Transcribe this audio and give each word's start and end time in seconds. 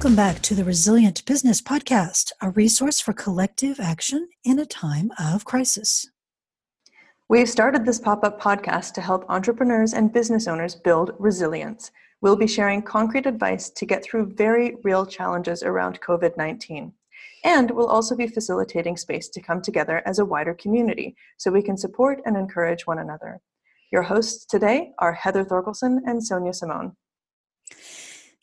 Welcome 0.00 0.16
back 0.16 0.40
to 0.44 0.54
the 0.54 0.64
Resilient 0.64 1.22
Business 1.26 1.60
Podcast, 1.60 2.32
a 2.40 2.48
resource 2.48 3.00
for 3.00 3.12
collective 3.12 3.78
action 3.78 4.30
in 4.42 4.58
a 4.58 4.64
time 4.64 5.12
of 5.18 5.44
crisis. 5.44 6.08
We've 7.28 7.46
started 7.46 7.84
this 7.84 7.98
pop 7.98 8.24
up 8.24 8.40
podcast 8.40 8.94
to 8.94 9.02
help 9.02 9.26
entrepreneurs 9.28 9.92
and 9.92 10.10
business 10.10 10.48
owners 10.48 10.74
build 10.74 11.14
resilience. 11.18 11.90
We'll 12.22 12.36
be 12.36 12.46
sharing 12.46 12.80
concrete 12.80 13.26
advice 13.26 13.68
to 13.68 13.84
get 13.84 14.02
through 14.02 14.32
very 14.36 14.76
real 14.84 15.04
challenges 15.04 15.62
around 15.62 16.00
COVID 16.00 16.34
19. 16.34 16.94
And 17.44 17.70
we'll 17.70 17.86
also 17.88 18.16
be 18.16 18.26
facilitating 18.26 18.96
space 18.96 19.28
to 19.28 19.42
come 19.42 19.60
together 19.60 20.00
as 20.06 20.18
a 20.18 20.24
wider 20.24 20.54
community 20.54 21.14
so 21.36 21.50
we 21.50 21.60
can 21.60 21.76
support 21.76 22.22
and 22.24 22.38
encourage 22.38 22.86
one 22.86 23.00
another. 23.00 23.42
Your 23.92 24.04
hosts 24.04 24.46
today 24.46 24.92
are 24.98 25.12
Heather 25.12 25.44
Thorkelson 25.44 25.98
and 26.06 26.24
Sonia 26.24 26.54
Simone. 26.54 26.96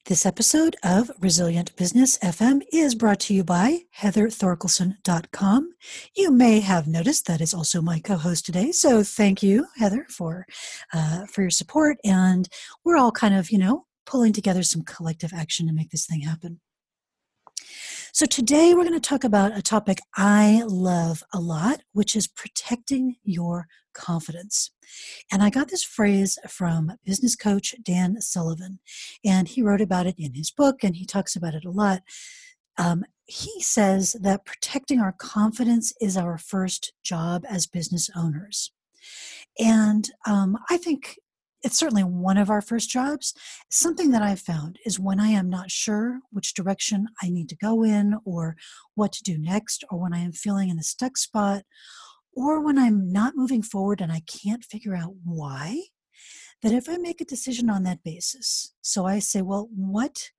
This 0.07 0.25
episode 0.25 0.77
of 0.85 1.11
Resilient 1.19 1.75
Business 1.75 2.17
FM 2.19 2.61
is 2.71 2.95
brought 2.95 3.19
to 3.19 3.33
you 3.33 3.43
by 3.43 3.81
heatherthorkelson.com. 3.99 5.73
You 6.15 6.31
may 6.31 6.61
have 6.61 6.87
noticed 6.87 7.25
that 7.27 7.41
is 7.41 7.53
also 7.53 7.81
my 7.81 7.99
co-host 7.99 8.45
today, 8.45 8.71
so 8.71 9.03
thank 9.03 9.43
you, 9.43 9.67
Heather, 9.75 10.05
for 10.09 10.45
uh, 10.93 11.25
for 11.25 11.41
your 11.41 11.49
support. 11.49 11.97
And 12.05 12.47
we're 12.85 12.95
all 12.95 13.11
kind 13.11 13.35
of, 13.35 13.49
you 13.49 13.57
know, 13.57 13.85
pulling 14.05 14.31
together 14.31 14.63
some 14.63 14.83
collective 14.83 15.33
action 15.33 15.67
to 15.67 15.73
make 15.73 15.89
this 15.89 16.05
thing 16.05 16.21
happen. 16.21 16.61
So, 18.17 18.25
today 18.25 18.73
we're 18.73 18.83
going 18.83 18.99
to 18.99 19.09
talk 19.09 19.23
about 19.23 19.55
a 19.55 19.61
topic 19.61 19.99
I 20.15 20.63
love 20.65 21.21
a 21.31 21.39
lot, 21.39 21.81
which 21.93 22.15
is 22.15 22.25
protecting 22.27 23.17
your 23.23 23.67
confidence. 23.93 24.71
And 25.31 25.43
I 25.43 25.51
got 25.51 25.67
this 25.67 25.83
phrase 25.83 26.39
from 26.49 26.93
business 27.05 27.35
coach 27.35 27.75
Dan 27.83 28.19
Sullivan, 28.19 28.79
and 29.23 29.47
he 29.47 29.61
wrote 29.61 29.81
about 29.81 30.07
it 30.07 30.15
in 30.17 30.33
his 30.33 30.49
book, 30.49 30.83
and 30.83 30.95
he 30.95 31.05
talks 31.05 31.35
about 31.35 31.53
it 31.53 31.63
a 31.63 31.69
lot. 31.69 32.01
Um, 32.79 33.05
he 33.27 33.61
says 33.61 34.15
that 34.19 34.45
protecting 34.45 34.99
our 34.99 35.13
confidence 35.13 35.93
is 36.01 36.17
our 36.17 36.39
first 36.39 36.93
job 37.03 37.45
as 37.47 37.67
business 37.67 38.09
owners. 38.15 38.71
And 39.59 40.09
um, 40.25 40.57
I 40.71 40.77
think 40.77 41.19
it's 41.63 41.77
certainly 41.77 42.03
one 42.03 42.37
of 42.37 42.49
our 42.49 42.61
first 42.61 42.89
jobs. 42.89 43.33
Something 43.69 44.11
that 44.11 44.21
I've 44.21 44.39
found 44.39 44.77
is 44.85 44.99
when 44.99 45.19
I 45.19 45.29
am 45.29 45.49
not 45.49 45.71
sure 45.71 46.19
which 46.31 46.53
direction 46.53 47.07
I 47.21 47.29
need 47.29 47.49
to 47.49 47.55
go 47.55 47.83
in 47.83 48.15
or 48.25 48.55
what 48.95 49.11
to 49.13 49.23
do 49.23 49.37
next, 49.37 49.83
or 49.89 49.99
when 49.99 50.13
I 50.13 50.19
am 50.19 50.31
feeling 50.31 50.69
in 50.69 50.79
a 50.79 50.83
stuck 50.83 51.17
spot, 51.17 51.63
or 52.33 52.63
when 52.63 52.77
I'm 52.77 53.11
not 53.11 53.35
moving 53.35 53.63
forward 53.63 54.01
and 54.01 54.11
I 54.11 54.21
can't 54.27 54.63
figure 54.63 54.95
out 54.95 55.15
why, 55.23 55.81
that 56.61 56.71
if 56.71 56.87
I 56.89 56.97
make 56.97 57.21
a 57.21 57.25
decision 57.25 57.69
on 57.69 57.83
that 57.83 58.03
basis, 58.03 58.73
so 58.81 59.05
I 59.05 59.19
say, 59.19 59.41
well, 59.41 59.69
what 59.75 60.29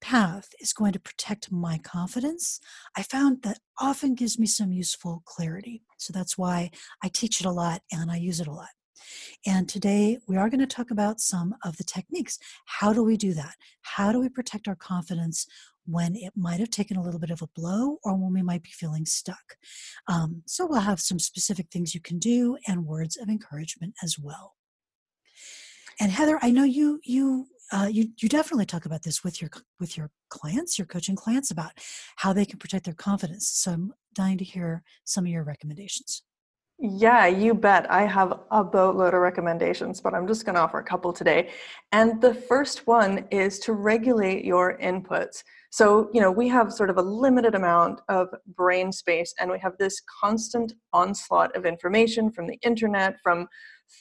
path 0.00 0.48
is 0.60 0.72
going 0.72 0.92
to 0.92 1.00
protect 1.00 1.52
my 1.52 1.78
confidence, 1.78 2.60
I 2.96 3.02
found 3.02 3.42
that 3.42 3.58
often 3.78 4.14
gives 4.14 4.38
me 4.38 4.46
some 4.46 4.72
useful 4.72 5.22
clarity. 5.26 5.82
So 5.98 6.12
that's 6.12 6.38
why 6.38 6.70
I 7.02 7.08
teach 7.08 7.40
it 7.40 7.46
a 7.46 7.52
lot 7.52 7.82
and 7.92 8.10
I 8.10 8.16
use 8.16 8.40
it 8.40 8.46
a 8.46 8.52
lot. 8.52 8.68
And 9.46 9.68
today 9.68 10.18
we 10.26 10.36
are 10.36 10.48
going 10.48 10.60
to 10.60 10.66
talk 10.66 10.90
about 10.90 11.20
some 11.20 11.54
of 11.64 11.76
the 11.76 11.84
techniques. 11.84 12.38
How 12.66 12.92
do 12.92 13.02
we 13.02 13.16
do 13.16 13.34
that? 13.34 13.54
How 13.82 14.12
do 14.12 14.20
we 14.20 14.28
protect 14.28 14.68
our 14.68 14.76
confidence 14.76 15.46
when 15.86 16.14
it 16.14 16.32
might 16.36 16.60
have 16.60 16.70
taken 16.70 16.96
a 16.96 17.02
little 17.02 17.20
bit 17.20 17.30
of 17.30 17.42
a 17.42 17.48
blow 17.48 17.98
or 18.04 18.14
when 18.14 18.32
we 18.32 18.42
might 18.42 18.62
be 18.62 18.70
feeling 18.70 19.06
stuck? 19.06 19.56
Um, 20.06 20.42
so 20.46 20.66
we'll 20.66 20.80
have 20.80 21.00
some 21.00 21.18
specific 21.18 21.68
things 21.70 21.94
you 21.94 22.00
can 22.00 22.18
do 22.18 22.56
and 22.66 22.86
words 22.86 23.16
of 23.16 23.28
encouragement 23.28 23.94
as 24.02 24.18
well. 24.18 24.54
And 26.00 26.10
Heather, 26.10 26.38
I 26.40 26.50
know 26.50 26.64
you 26.64 27.00
you 27.04 27.46
uh, 27.72 27.88
you 27.90 28.08
you 28.18 28.28
definitely 28.28 28.66
talk 28.66 28.86
about 28.86 29.02
this 29.02 29.22
with 29.22 29.40
your 29.40 29.50
with 29.78 29.96
your 29.96 30.10
clients, 30.30 30.78
your 30.78 30.86
coaching 30.86 31.14
clients, 31.14 31.50
about 31.50 31.72
how 32.16 32.32
they 32.32 32.46
can 32.46 32.58
protect 32.58 32.86
their 32.86 32.94
confidence. 32.94 33.48
So 33.48 33.72
I'm 33.72 33.92
dying 34.14 34.38
to 34.38 34.44
hear 34.44 34.82
some 35.04 35.24
of 35.26 35.30
your 35.30 35.44
recommendations. 35.44 36.22
Yeah, 36.82 37.26
you 37.26 37.52
bet. 37.52 37.90
I 37.90 38.06
have 38.06 38.40
a 38.50 38.64
boatload 38.64 39.12
of 39.12 39.20
recommendations, 39.20 40.00
but 40.00 40.14
I'm 40.14 40.26
just 40.26 40.46
going 40.46 40.54
to 40.54 40.62
offer 40.62 40.78
a 40.78 40.84
couple 40.84 41.12
today. 41.12 41.50
And 41.92 42.22
the 42.22 42.32
first 42.32 42.86
one 42.86 43.26
is 43.30 43.58
to 43.60 43.74
regulate 43.74 44.46
your 44.46 44.78
inputs. 44.78 45.42
So, 45.70 46.08
you 46.14 46.22
know, 46.22 46.30
we 46.30 46.48
have 46.48 46.72
sort 46.72 46.88
of 46.88 46.96
a 46.96 47.02
limited 47.02 47.54
amount 47.54 48.00
of 48.08 48.28
brain 48.56 48.92
space, 48.92 49.34
and 49.38 49.50
we 49.50 49.58
have 49.58 49.76
this 49.78 50.00
constant 50.22 50.72
onslaught 50.94 51.54
of 51.54 51.66
information 51.66 52.32
from 52.32 52.46
the 52.46 52.58
internet, 52.62 53.16
from 53.22 53.46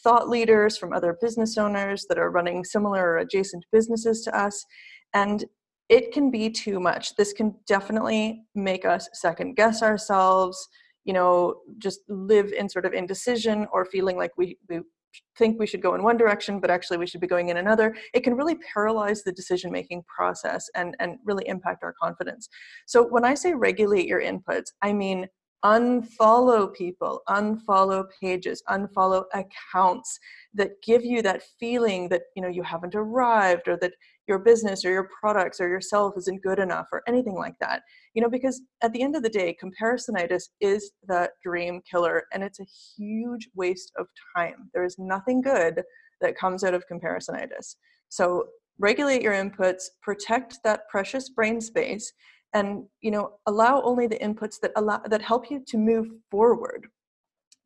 thought 0.02 0.30
leaders, 0.30 0.78
from 0.78 0.94
other 0.94 1.18
business 1.20 1.58
owners 1.58 2.06
that 2.08 2.18
are 2.18 2.32
running 2.32 2.64
similar 2.64 3.10
or 3.10 3.18
adjacent 3.18 3.66
businesses 3.74 4.22
to 4.22 4.38
us. 4.38 4.66
And 5.14 5.44
it 5.90 6.14
can 6.14 6.32
be 6.32 6.50
too 6.50 6.80
much. 6.80 7.18
This 7.18 7.34
can 7.34 7.56
definitely 7.68 8.46
make 8.56 8.86
us 8.86 9.10
second 9.12 9.56
guess 9.56 9.84
ourselves 9.84 10.70
you 11.10 11.14
know 11.14 11.56
just 11.80 12.02
live 12.08 12.54
in 12.54 12.70
sort 12.70 12.86
of 12.86 12.94
indecision 12.94 13.66
or 13.74 13.84
feeling 13.84 14.16
like 14.16 14.34
we, 14.38 14.48
we 14.70 14.82
think 15.40 15.60
we 15.60 15.66
should 15.66 15.82
go 15.82 15.96
in 15.96 16.04
one 16.04 16.18
direction 16.18 16.60
but 16.60 16.70
actually 16.70 17.00
we 17.00 17.08
should 17.08 17.24
be 17.26 17.34
going 17.36 17.50
in 17.50 17.58
another 17.58 17.96
it 18.14 18.24
can 18.26 18.36
really 18.36 18.58
paralyze 18.72 19.24
the 19.24 19.32
decision 19.32 19.72
making 19.72 20.04
process 20.16 20.70
and 20.76 20.96
and 21.00 21.18
really 21.26 21.48
impact 21.48 21.84
our 21.84 21.96
confidence. 22.04 22.48
So 22.86 22.98
when 23.16 23.26
i 23.26 23.34
say 23.34 23.54
regulate 23.70 24.08
your 24.14 24.22
inputs 24.22 24.70
i 24.84 24.94
mean 24.94 25.20
unfollow 25.66 26.64
people 26.82 27.22
unfollow 27.28 28.06
pages 28.22 28.62
unfollow 28.70 29.24
accounts 29.34 30.20
that 30.54 30.72
give 30.84 31.06
you 31.06 31.22
that 31.22 31.44
feeling 31.60 32.10
that 32.10 32.24
you 32.36 32.42
know 32.42 32.48
you 32.48 32.64
haven't 32.64 32.96
arrived 32.96 33.68
or 33.68 33.78
that 33.78 33.94
your 34.28 34.40
business 34.40 34.84
or 34.84 34.92
your 34.92 35.10
products 35.20 35.60
or 35.60 35.68
yourself 35.68 36.14
isn't 36.18 36.44
good 36.44 36.60
enough 36.60 36.88
or 36.92 37.02
anything 37.08 37.36
like 37.36 37.54
that 37.60 37.82
you 38.14 38.22
know 38.22 38.30
because 38.30 38.62
at 38.82 38.92
the 38.94 39.02
end 39.02 39.16
of 39.16 39.24
the 39.24 39.30
day 39.30 39.56
comparisonitis 39.64 40.50
is 40.60 40.92
the 41.08 41.30
dream 41.44 41.82
killer 41.90 42.24
and 42.34 42.44
it's 42.44 42.60
a 42.60 42.66
huge 42.98 43.50
waste 43.56 43.92
of 43.98 44.08
time. 44.36 44.70
There 44.74 44.84
is 44.84 44.96
nothing 44.98 45.42
good 45.42 45.84
that 46.22 46.38
comes 46.38 46.64
out 46.64 46.74
of 46.74 46.86
comparisonitis. 46.92 47.76
So 48.10 48.48
regulate 48.80 49.22
your 49.22 49.34
inputs 49.34 49.84
protect 50.02 50.60
that 50.64 50.88
precious 50.90 51.30
brain 51.30 51.62
space 51.62 52.12
and 52.54 52.86
you 53.02 53.12
know 53.12 53.34
allow 53.46 53.82
only 53.84 54.08
the 54.08 54.18
inputs 54.20 54.56
that 54.62 54.72
allow 54.76 55.00
that 55.10 55.22
help 55.22 55.52
you 55.52 55.62
to 55.68 55.78
move 55.78 56.08
forward 56.32 56.88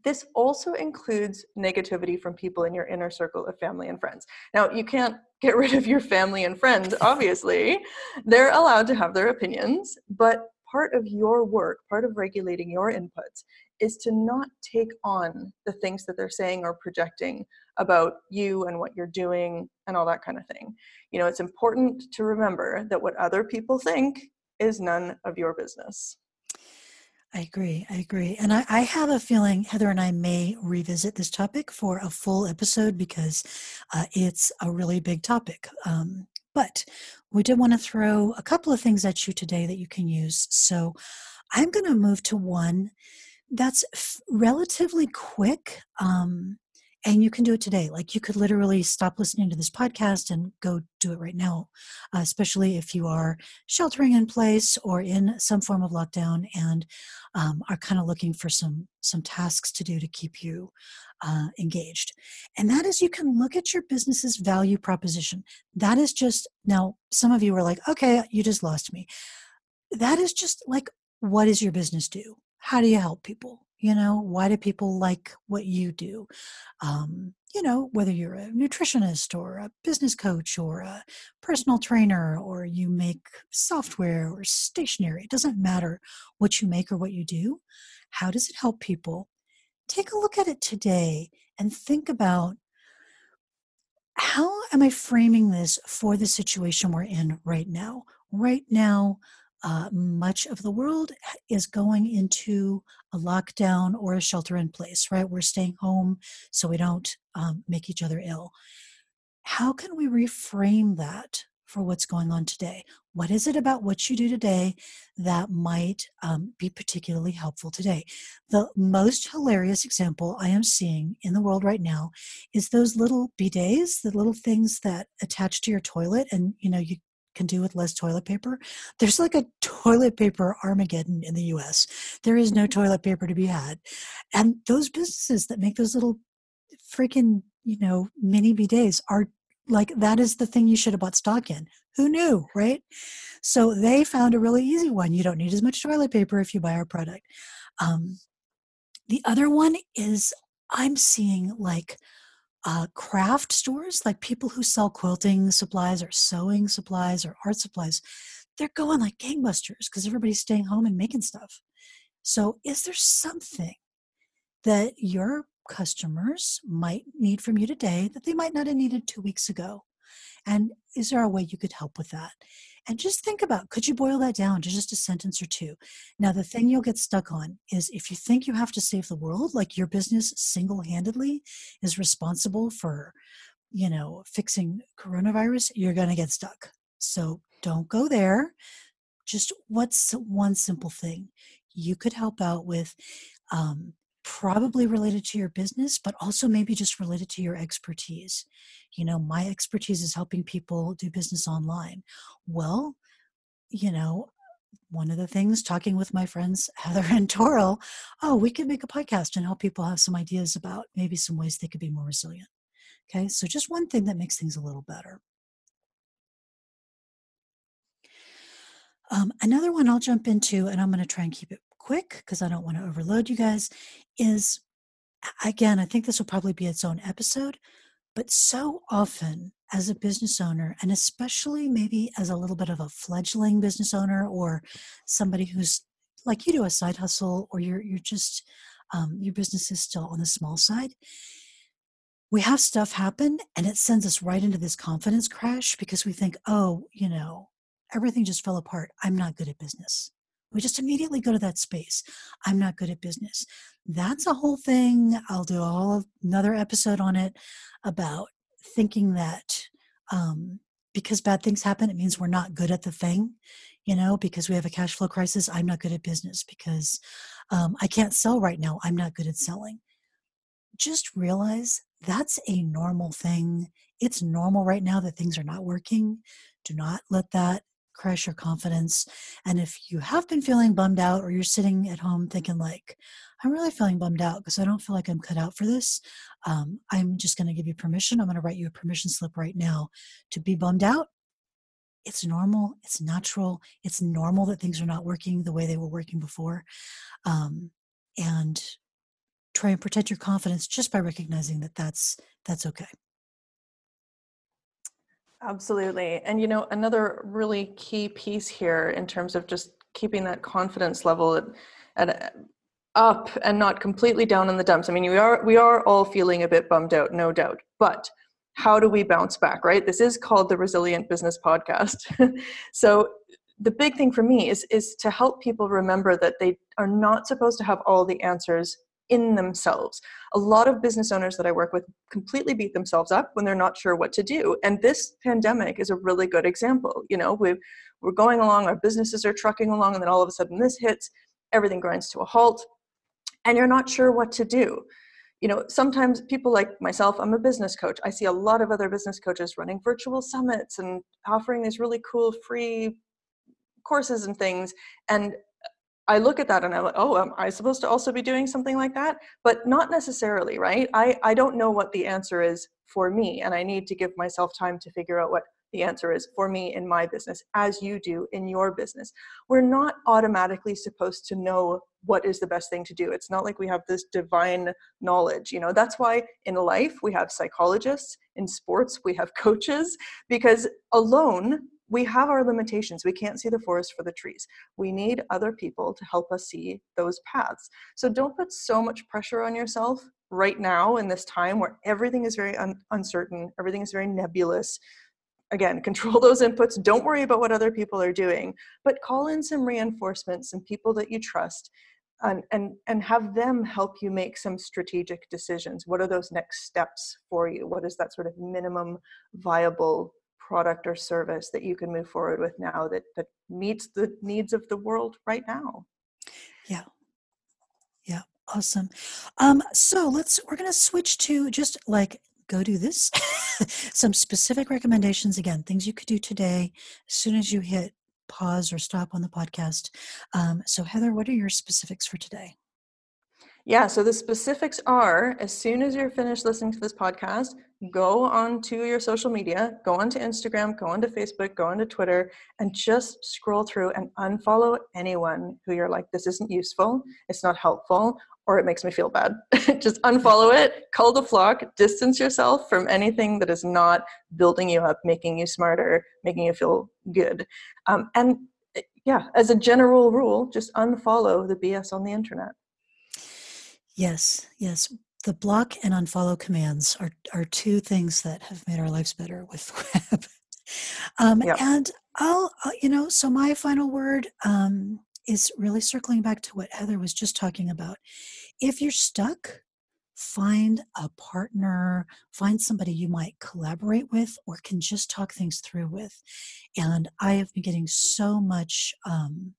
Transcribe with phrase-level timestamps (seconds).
[0.03, 4.25] this also includes negativity from people in your inner circle of family and friends.
[4.53, 7.79] Now, you can't get rid of your family and friends, obviously.
[8.25, 12.91] They're allowed to have their opinions, but part of your work, part of regulating your
[12.91, 13.43] inputs,
[13.79, 17.45] is to not take on the things that they're saying or projecting
[17.77, 20.73] about you and what you're doing and all that kind of thing.
[21.11, 24.21] You know, it's important to remember that what other people think
[24.59, 26.17] is none of your business.
[27.35, 27.85] I agree.
[27.89, 28.38] I agree.
[28.39, 32.09] And I, I, have a feeling Heather and I may revisit this topic for a
[32.09, 33.44] full episode because
[33.91, 35.67] uh, it's a really big topic.
[35.83, 36.85] Um, but
[37.31, 40.07] we did want to throw a couple of things at you today that you can
[40.07, 40.47] use.
[40.51, 40.94] So
[41.51, 42.91] I'm going to move to one
[43.50, 45.79] that's f- relatively quick.
[46.00, 46.59] Um,
[47.05, 47.89] and you can do it today.
[47.89, 51.69] Like you could literally stop listening to this podcast and go do it right now
[52.15, 56.85] uh, especially if you are sheltering in place or in some form of lockdown and
[57.35, 60.71] um, are kind of looking for some some tasks to do to keep you
[61.25, 62.13] uh, engaged.
[62.57, 65.44] And that is you can look at your business's value proposition.
[65.75, 69.07] That is just now some of you are like okay you just lost me.
[69.91, 70.89] That is just like
[71.19, 72.38] what does your business do?
[72.57, 76.25] How do you help people you know why do people like what you do?
[76.81, 81.03] Um, you know whether you're a nutritionist or a business coach or a
[81.41, 86.00] personal trainer or you make software or stationery it doesn't matter
[86.38, 87.59] what you make or what you do.
[88.09, 89.27] How does it help people?
[89.89, 92.56] Take a look at it today and think about
[94.15, 98.03] how am i framing this for the situation we're in right now?
[98.31, 99.19] Right now,
[99.63, 101.12] uh, much of the world
[101.50, 102.83] is going into
[103.13, 105.30] a lockdown or a shelter in place, right?
[105.30, 106.19] We're staying home
[106.51, 108.51] so we don't um, make each other ill.
[109.44, 112.83] How can we reframe that for what's going on today?
[113.13, 114.75] What is it about what you do today
[115.18, 118.06] that might um, be particularly helpful today?
[118.50, 122.12] The most hilarious example I am seeing in the world right now
[122.54, 126.80] is those little bidets, the little things that attach to your toilet, and you know
[126.80, 126.98] you
[127.35, 128.59] can do with less toilet paper.
[129.00, 131.88] There's like a toilet paper Armageddon in the US.
[132.24, 133.80] There is no toilet paper to be had.
[134.33, 136.19] And those businesses that make those little
[136.94, 139.27] freaking, you know, mini bidets are
[139.68, 141.68] like that is the thing you should have bought stock in.
[141.95, 142.81] Who knew, right?
[143.41, 145.13] So they found a really easy one.
[145.13, 147.25] You don't need as much toilet paper if you buy our product.
[147.80, 148.19] Um,
[149.07, 150.33] the other one is
[150.71, 151.97] I'm seeing like
[152.65, 158.01] uh, craft stores, like people who sell quilting supplies or sewing supplies or art supplies,
[158.57, 161.62] they're going like gangbusters because everybody's staying home and making stuff.
[162.21, 163.75] So, is there something
[164.63, 169.21] that your customers might need from you today that they might not have needed two
[169.21, 169.83] weeks ago?
[170.45, 172.31] And is there a way you could help with that?
[172.88, 175.75] And just think about could you boil that down to just a sentence or two?
[176.19, 179.07] Now, the thing you'll get stuck on is if you think you have to save
[179.07, 181.44] the world, like your business single handedly
[181.81, 183.13] is responsible for,
[183.71, 186.71] you know, fixing coronavirus, you're going to get stuck.
[187.00, 188.53] So don't go there.
[189.25, 191.30] Just what's one simple thing
[191.74, 192.94] you could help out with?
[193.51, 198.45] Um, probably related to your business, but also maybe just related to your expertise.
[198.95, 202.03] You know, my expertise is helping people do business online.
[202.47, 202.95] Well,
[203.69, 204.31] you know,
[204.89, 207.81] one of the things talking with my friends Heather and Toril,
[208.21, 211.37] oh, we could make a podcast and help people have some ideas about maybe some
[211.37, 212.47] ways they could be more resilient.
[213.09, 215.19] Okay, so just one thing that makes things a little better.
[219.11, 222.15] Um, another one I'll jump into, and I'm going to try and keep it quick
[222.18, 223.69] because I don't want to overload you guys,
[224.18, 224.62] is
[225.44, 227.57] again, I think this will probably be its own episode,
[228.15, 232.80] but so often as a business owner, and especially maybe as a little bit of
[232.80, 234.63] a fledgling business owner or
[235.06, 235.81] somebody who's
[236.25, 238.44] like you do a side hustle or you're you're just
[238.94, 240.91] um, your business is still on the small side
[242.31, 246.13] we have stuff happen and it sends us right into this confidence crash because we
[246.13, 247.50] think oh you know
[247.94, 248.91] everything just fell apart.
[249.03, 250.12] I'm not good at business
[250.53, 252.03] we just immediately go to that space.
[252.45, 253.45] I'm not good at business.
[253.85, 255.19] That's a whole thing.
[255.29, 257.35] I'll do a whole another episode on it
[257.83, 258.27] about
[258.75, 259.63] thinking that
[260.11, 260.59] um,
[260.94, 263.33] because bad things happen, it means we're not good at the thing.
[263.85, 267.01] You know, because we have a cash flow crisis, I'm not good at business because
[267.51, 268.79] um, I can't sell right now.
[268.81, 269.79] I'm not good at selling.
[270.77, 273.67] Just realize that's a normal thing.
[273.99, 276.19] It's normal right now that things are not working.
[276.63, 277.63] Do not let that
[277.95, 279.07] crush your confidence.
[279.45, 282.98] And if you have been feeling bummed out or you're sitting at home thinking like,
[283.44, 286.01] I'm really feeling bummed out because I don't feel like I'm cut out for this,
[286.45, 288.19] um, I'm just going to give you permission.
[288.19, 289.90] I'm going to write you a permission slip right now
[290.31, 291.07] to be bummed out.
[292.06, 292.75] It's normal.
[292.84, 293.62] It's natural.
[293.84, 296.66] It's normal that things are not working the way they were working before.
[297.25, 297.72] Um,
[298.18, 298.62] and
[299.54, 302.85] try and protect your confidence just by recognizing that that's that's okay.
[305.45, 306.21] Absolutely.
[306.23, 311.06] And you know, another really key piece here in terms of just keeping that confidence
[311.06, 311.45] level at,
[311.97, 312.35] at
[312.95, 314.90] up and not completely down in the dumps.
[314.90, 317.59] I mean, we are we are all feeling a bit bummed out, no doubt.
[317.80, 318.09] But
[318.54, 319.85] how do we bounce back, right?
[319.85, 321.97] This is called the Resilient Business Podcast.
[322.73, 323.09] so
[323.59, 327.28] the big thing for me is is to help people remember that they are not
[327.28, 328.78] supposed to have all the answers
[329.10, 330.02] in themselves.
[330.33, 333.56] A lot of business owners that I work with completely beat themselves up when they're
[333.56, 334.57] not sure what to do.
[334.64, 337.04] And this pandemic is a really good example.
[337.10, 337.56] You know, we
[338.02, 340.78] we're going along, our businesses are trucking along, and then all of a sudden this
[340.78, 341.10] hits,
[341.54, 342.66] everything grinds to a halt,
[343.45, 344.83] and you're not sure what to do.
[345.40, 348.00] You know, sometimes people like myself, I'm a business coach.
[348.04, 352.02] I see a lot of other business coaches running virtual summits and offering these really
[352.10, 352.98] cool free
[353.86, 354.74] courses and things.
[355.10, 355.33] And
[356.07, 358.45] I look at that and I'm like, oh, am I supposed to also be doing
[358.45, 359.18] something like that?
[359.44, 360.90] But not necessarily, right?
[360.94, 364.12] I, I don't know what the answer is for me, and I need to give
[364.18, 367.81] myself time to figure out what the answer is for me in my business, as
[367.81, 369.12] you do in your business.
[369.50, 373.12] We're not automatically supposed to know what is the best thing to do.
[373.12, 375.52] It's not like we have this divine knowledge.
[375.52, 379.98] You know, that's why in life we have psychologists, in sports we have coaches,
[380.30, 381.60] because alone
[381.94, 383.06] we have our limitations.
[383.06, 384.47] We can't see the forest for the trees.
[384.78, 387.69] We need other people to help us see those paths.
[387.95, 392.26] So don't put so much pressure on yourself right now in this time where everything
[392.26, 394.80] is very un- uncertain, everything is very nebulous.
[395.52, 396.81] again, control those inputs.
[396.81, 400.95] Don't worry about what other people are doing, but call in some reinforcements, some people
[400.95, 401.69] that you trust,
[402.23, 405.85] and, and, and have them help you make some strategic decisions.
[405.85, 407.68] What are those next steps for you?
[407.68, 408.97] What is that sort of minimum
[409.35, 410.14] viable
[410.47, 414.54] product or service that you can move forward with now that, that meets the needs
[414.54, 415.85] of the world right now?
[416.68, 416.83] Yeah.
[418.06, 418.21] Yeah.
[418.54, 418.90] Awesome.
[419.38, 423.09] Um, so let's, we're going to switch to just like go do this.
[423.94, 426.73] Some specific recommendations again, things you could do today
[427.09, 427.94] as soon as you hit
[428.28, 429.90] pause or stop on the podcast.
[430.33, 432.56] Um, so, Heather, what are your specifics for today?
[433.66, 437.54] Yeah, so the specifics are as soon as you're finished listening to this podcast,
[437.92, 442.73] go onto your social media, go onto Instagram, go onto Facebook, go onto Twitter, and
[442.73, 448.18] just scroll through and unfollow anyone who you're like, this isn't useful, it's not helpful,
[448.45, 449.33] or it makes me feel bad.
[449.80, 454.04] just unfollow it, cull the flock, distance yourself from anything that is not
[454.35, 457.45] building you up, making you smarter, making you feel good.
[457.87, 458.37] Um, and
[458.75, 462.52] eh, yeah, as a general rule, just unfollow the BS on the internet.
[463.95, 464.92] Yes, yes.
[465.23, 469.45] The block and unfollow commands are, are two things that have made our lives better
[469.49, 469.71] with
[470.11, 470.25] web.
[471.19, 471.57] um, yep.
[471.61, 476.51] And I'll, uh, you know, so my final word um, is really circling back to
[476.56, 477.97] what Heather was just talking about.
[478.59, 479.61] If you're stuck,
[480.15, 485.87] find a partner, find somebody you might collaborate with or can just talk things through
[485.87, 486.21] with.
[486.77, 489.53] And I have been getting so much um,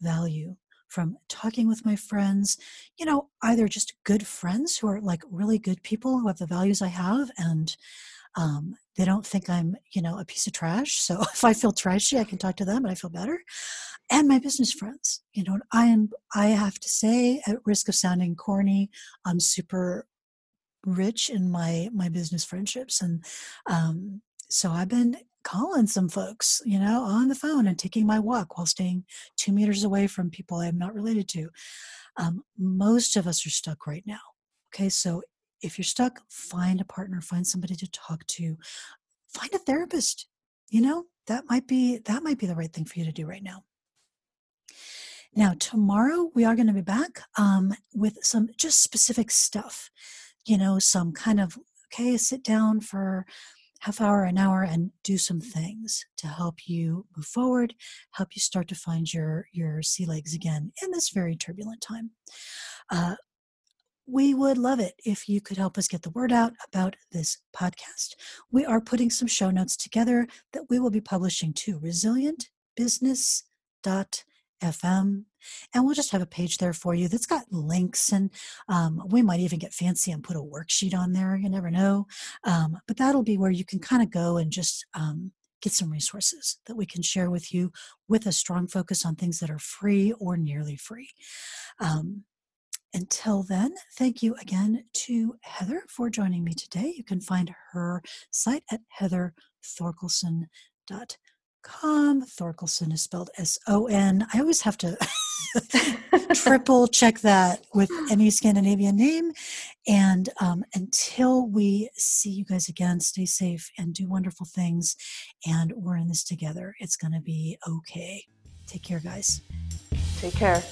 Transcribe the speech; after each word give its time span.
value 0.00 0.56
from 0.92 1.16
talking 1.28 1.66
with 1.66 1.86
my 1.86 1.96
friends, 1.96 2.58
you 2.98 3.06
know, 3.06 3.28
either 3.42 3.66
just 3.66 3.94
good 4.04 4.26
friends 4.26 4.76
who 4.76 4.88
are 4.88 5.00
like 5.00 5.22
really 5.30 5.58
good 5.58 5.82
people 5.82 6.18
who 6.18 6.26
have 6.26 6.38
the 6.38 6.46
values 6.46 6.82
I 6.82 6.88
have 6.88 7.30
and 7.38 7.74
um, 8.34 8.76
they 8.96 9.04
don't 9.04 9.26
think 9.26 9.48
I'm, 9.48 9.76
you 9.92 10.02
know, 10.02 10.18
a 10.18 10.24
piece 10.24 10.46
of 10.46 10.52
trash. 10.52 10.94
So 10.94 11.20
if 11.34 11.44
I 11.44 11.54
feel 11.54 11.72
trashy, 11.72 12.18
I 12.18 12.24
can 12.24 12.38
talk 12.38 12.56
to 12.56 12.64
them 12.64 12.84
and 12.84 12.92
I 12.92 12.94
feel 12.94 13.10
better. 13.10 13.40
And 14.10 14.28
my 14.28 14.38
business 14.38 14.72
friends, 14.72 15.22
you 15.32 15.44
know, 15.44 15.58
I 15.72 15.86
am, 15.86 16.10
I 16.34 16.48
have 16.48 16.78
to 16.80 16.88
say, 16.88 17.42
at 17.46 17.56
risk 17.64 17.88
of 17.88 17.94
sounding 17.94 18.36
corny, 18.36 18.90
I'm 19.24 19.40
super 19.40 20.06
rich 20.84 21.30
in 21.30 21.50
my 21.50 21.88
my 21.92 22.08
business 22.08 22.44
friendships 22.44 23.02
and 23.02 23.24
um, 23.66 24.20
so 24.48 24.70
i've 24.70 24.88
been 24.88 25.16
calling 25.44 25.86
some 25.86 26.08
folks, 26.08 26.62
you 26.64 26.78
know, 26.78 27.02
on 27.02 27.28
the 27.28 27.34
phone 27.34 27.66
and 27.66 27.78
taking 27.78 28.06
my 28.06 28.18
walk 28.18 28.56
while 28.56 28.66
staying 28.66 29.04
two 29.36 29.52
meters 29.52 29.84
away 29.84 30.06
from 30.06 30.30
people 30.30 30.58
I'm 30.58 30.78
not 30.78 30.94
related 30.94 31.28
to. 31.30 31.48
Um, 32.16 32.42
most 32.58 33.16
of 33.16 33.26
us 33.26 33.46
are 33.46 33.50
stuck 33.50 33.86
right 33.86 34.04
now. 34.06 34.20
Okay, 34.74 34.88
so 34.88 35.22
if 35.62 35.78
you're 35.78 35.84
stuck, 35.84 36.20
find 36.28 36.80
a 36.80 36.84
partner, 36.84 37.20
find 37.20 37.46
somebody 37.46 37.74
to 37.76 37.90
talk 37.90 38.26
to, 38.26 38.56
find 39.28 39.52
a 39.54 39.58
therapist. 39.58 40.26
You 40.68 40.80
know, 40.80 41.04
that 41.26 41.44
might 41.48 41.66
be 41.66 41.98
that 41.98 42.22
might 42.22 42.38
be 42.38 42.46
the 42.46 42.54
right 42.54 42.72
thing 42.72 42.84
for 42.84 42.98
you 42.98 43.04
to 43.04 43.12
do 43.12 43.26
right 43.26 43.42
now. 43.42 43.64
Now, 45.34 45.54
tomorrow 45.58 46.30
we 46.34 46.44
are 46.44 46.54
going 46.54 46.66
to 46.66 46.72
be 46.74 46.82
back 46.82 47.22
um, 47.38 47.74
with 47.94 48.18
some 48.22 48.48
just 48.58 48.82
specific 48.82 49.30
stuff. 49.30 49.90
You 50.44 50.58
know, 50.58 50.78
some 50.78 51.12
kind 51.12 51.40
of 51.40 51.58
okay, 51.86 52.16
sit 52.16 52.42
down 52.42 52.80
for 52.80 53.26
half 53.82 54.00
hour, 54.00 54.24
an 54.24 54.38
hour, 54.38 54.62
and 54.62 54.90
do 55.04 55.16
some 55.18 55.40
things 55.40 56.04
to 56.16 56.26
help 56.26 56.68
you 56.68 57.06
move 57.16 57.26
forward, 57.26 57.74
help 58.12 58.30
you 58.34 58.40
start 58.40 58.66
to 58.68 58.74
find 58.74 59.12
your, 59.12 59.46
your 59.52 59.82
sea 59.82 60.06
legs 60.06 60.34
again 60.34 60.72
in 60.82 60.90
this 60.90 61.10
very 61.10 61.36
turbulent 61.36 61.80
time. 61.80 62.10
Uh, 62.90 63.14
we 64.06 64.34
would 64.34 64.58
love 64.58 64.80
it 64.80 64.94
if 65.04 65.28
you 65.28 65.40
could 65.40 65.56
help 65.56 65.78
us 65.78 65.86
get 65.86 66.02
the 66.02 66.10
word 66.10 66.32
out 66.32 66.54
about 66.66 66.96
this 67.12 67.38
podcast. 67.56 68.14
We 68.50 68.64
are 68.64 68.80
putting 68.80 69.10
some 69.10 69.28
show 69.28 69.50
notes 69.50 69.76
together 69.76 70.26
that 70.52 70.64
we 70.68 70.80
will 70.80 70.90
be 70.90 71.00
publishing 71.00 71.52
to 71.54 71.78
resilientbusiness.com 71.78 73.46
FM. 74.62 75.24
And 75.72 75.84
we'll 75.84 75.94
just 75.94 76.12
have 76.12 76.22
a 76.22 76.26
page 76.26 76.58
there 76.58 76.72
for 76.72 76.94
you 76.94 77.08
that's 77.08 77.26
got 77.26 77.50
links, 77.50 78.12
and 78.12 78.30
um, 78.68 79.02
we 79.08 79.22
might 79.22 79.40
even 79.40 79.58
get 79.58 79.74
fancy 79.74 80.10
and 80.10 80.22
put 80.22 80.36
a 80.36 80.40
worksheet 80.40 80.94
on 80.94 81.12
there. 81.12 81.36
You 81.36 81.48
never 81.48 81.70
know. 81.70 82.06
Um, 82.44 82.78
but 82.86 82.96
that'll 82.96 83.22
be 83.22 83.38
where 83.38 83.50
you 83.50 83.64
can 83.64 83.78
kind 83.78 84.02
of 84.02 84.10
go 84.10 84.36
and 84.36 84.50
just 84.50 84.86
um, 84.94 85.32
get 85.60 85.72
some 85.72 85.90
resources 85.90 86.58
that 86.66 86.76
we 86.76 86.86
can 86.86 87.02
share 87.02 87.30
with 87.30 87.54
you 87.54 87.72
with 88.08 88.26
a 88.26 88.32
strong 88.32 88.66
focus 88.66 89.04
on 89.04 89.14
things 89.14 89.40
that 89.40 89.50
are 89.50 89.58
free 89.58 90.12
or 90.18 90.36
nearly 90.36 90.76
free. 90.76 91.10
Um, 91.78 92.24
until 92.94 93.42
then, 93.42 93.74
thank 93.96 94.22
you 94.22 94.34
again 94.34 94.84
to 94.92 95.36
Heather 95.40 95.84
for 95.88 96.10
joining 96.10 96.44
me 96.44 96.52
today. 96.52 96.92
You 96.94 97.04
can 97.04 97.22
find 97.22 97.54
her 97.72 98.02
site 98.30 98.64
at 98.70 98.80
heatherthorkelson.com 99.00 100.48
com. 101.62 102.22
Thorkelson 102.22 102.92
is 102.92 103.02
spelled 103.02 103.30
S 103.36 103.58
O 103.66 103.86
N. 103.86 104.26
I 104.32 104.40
always 104.40 104.62
have 104.62 104.76
to 104.78 104.96
triple 106.34 106.86
check 106.88 107.20
that 107.20 107.64
with 107.74 107.90
any 108.10 108.30
Scandinavian 108.30 108.96
name. 108.96 109.32
And 109.86 110.28
um, 110.40 110.64
until 110.74 111.46
we 111.48 111.90
see 111.94 112.30
you 112.30 112.44
guys 112.44 112.68
again, 112.68 113.00
stay 113.00 113.26
safe 113.26 113.70
and 113.78 113.94
do 113.94 114.08
wonderful 114.08 114.46
things. 114.46 114.96
And 115.46 115.72
we're 115.76 115.96
in 115.96 116.08
this 116.08 116.24
together. 116.24 116.74
It's 116.78 116.96
going 116.96 117.12
to 117.12 117.20
be 117.20 117.58
okay. 117.68 118.24
Take 118.66 118.82
care, 118.82 119.00
guys. 119.00 119.42
Take 120.18 120.34
care. 120.34 120.62